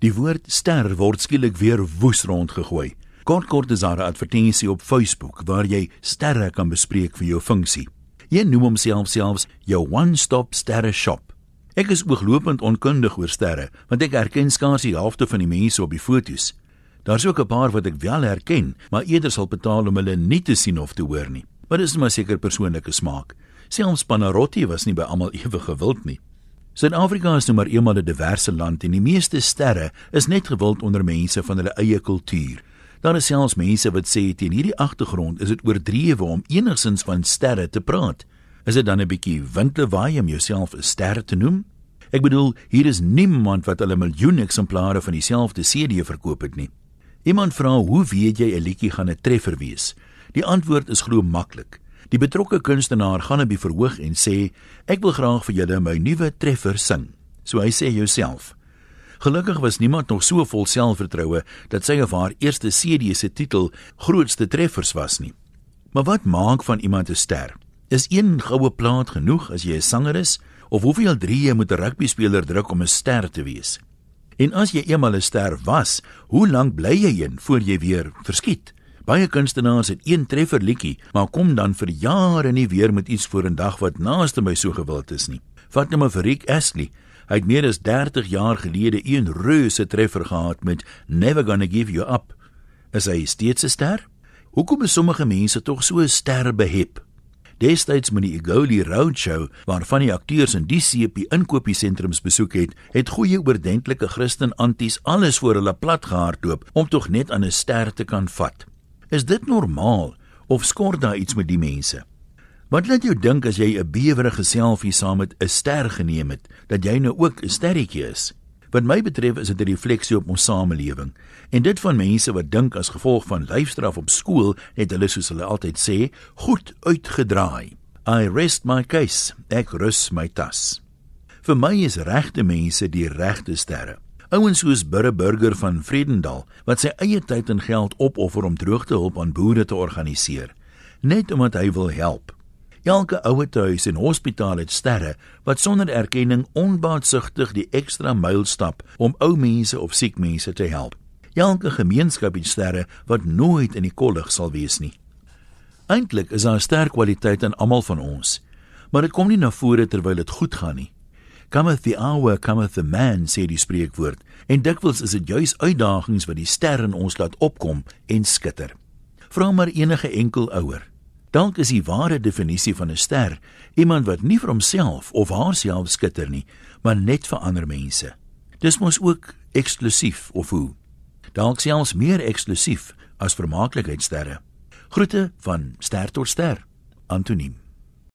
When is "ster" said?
0.48-0.86, 40.82-41.24, 67.14-67.54, 72.86-73.30, 75.20-75.58, 93.68-94.08, 107.52-107.92, 115.48-115.90, 166.46-166.82, 172.96-173.38, 185.78-186.10, 186.28-186.64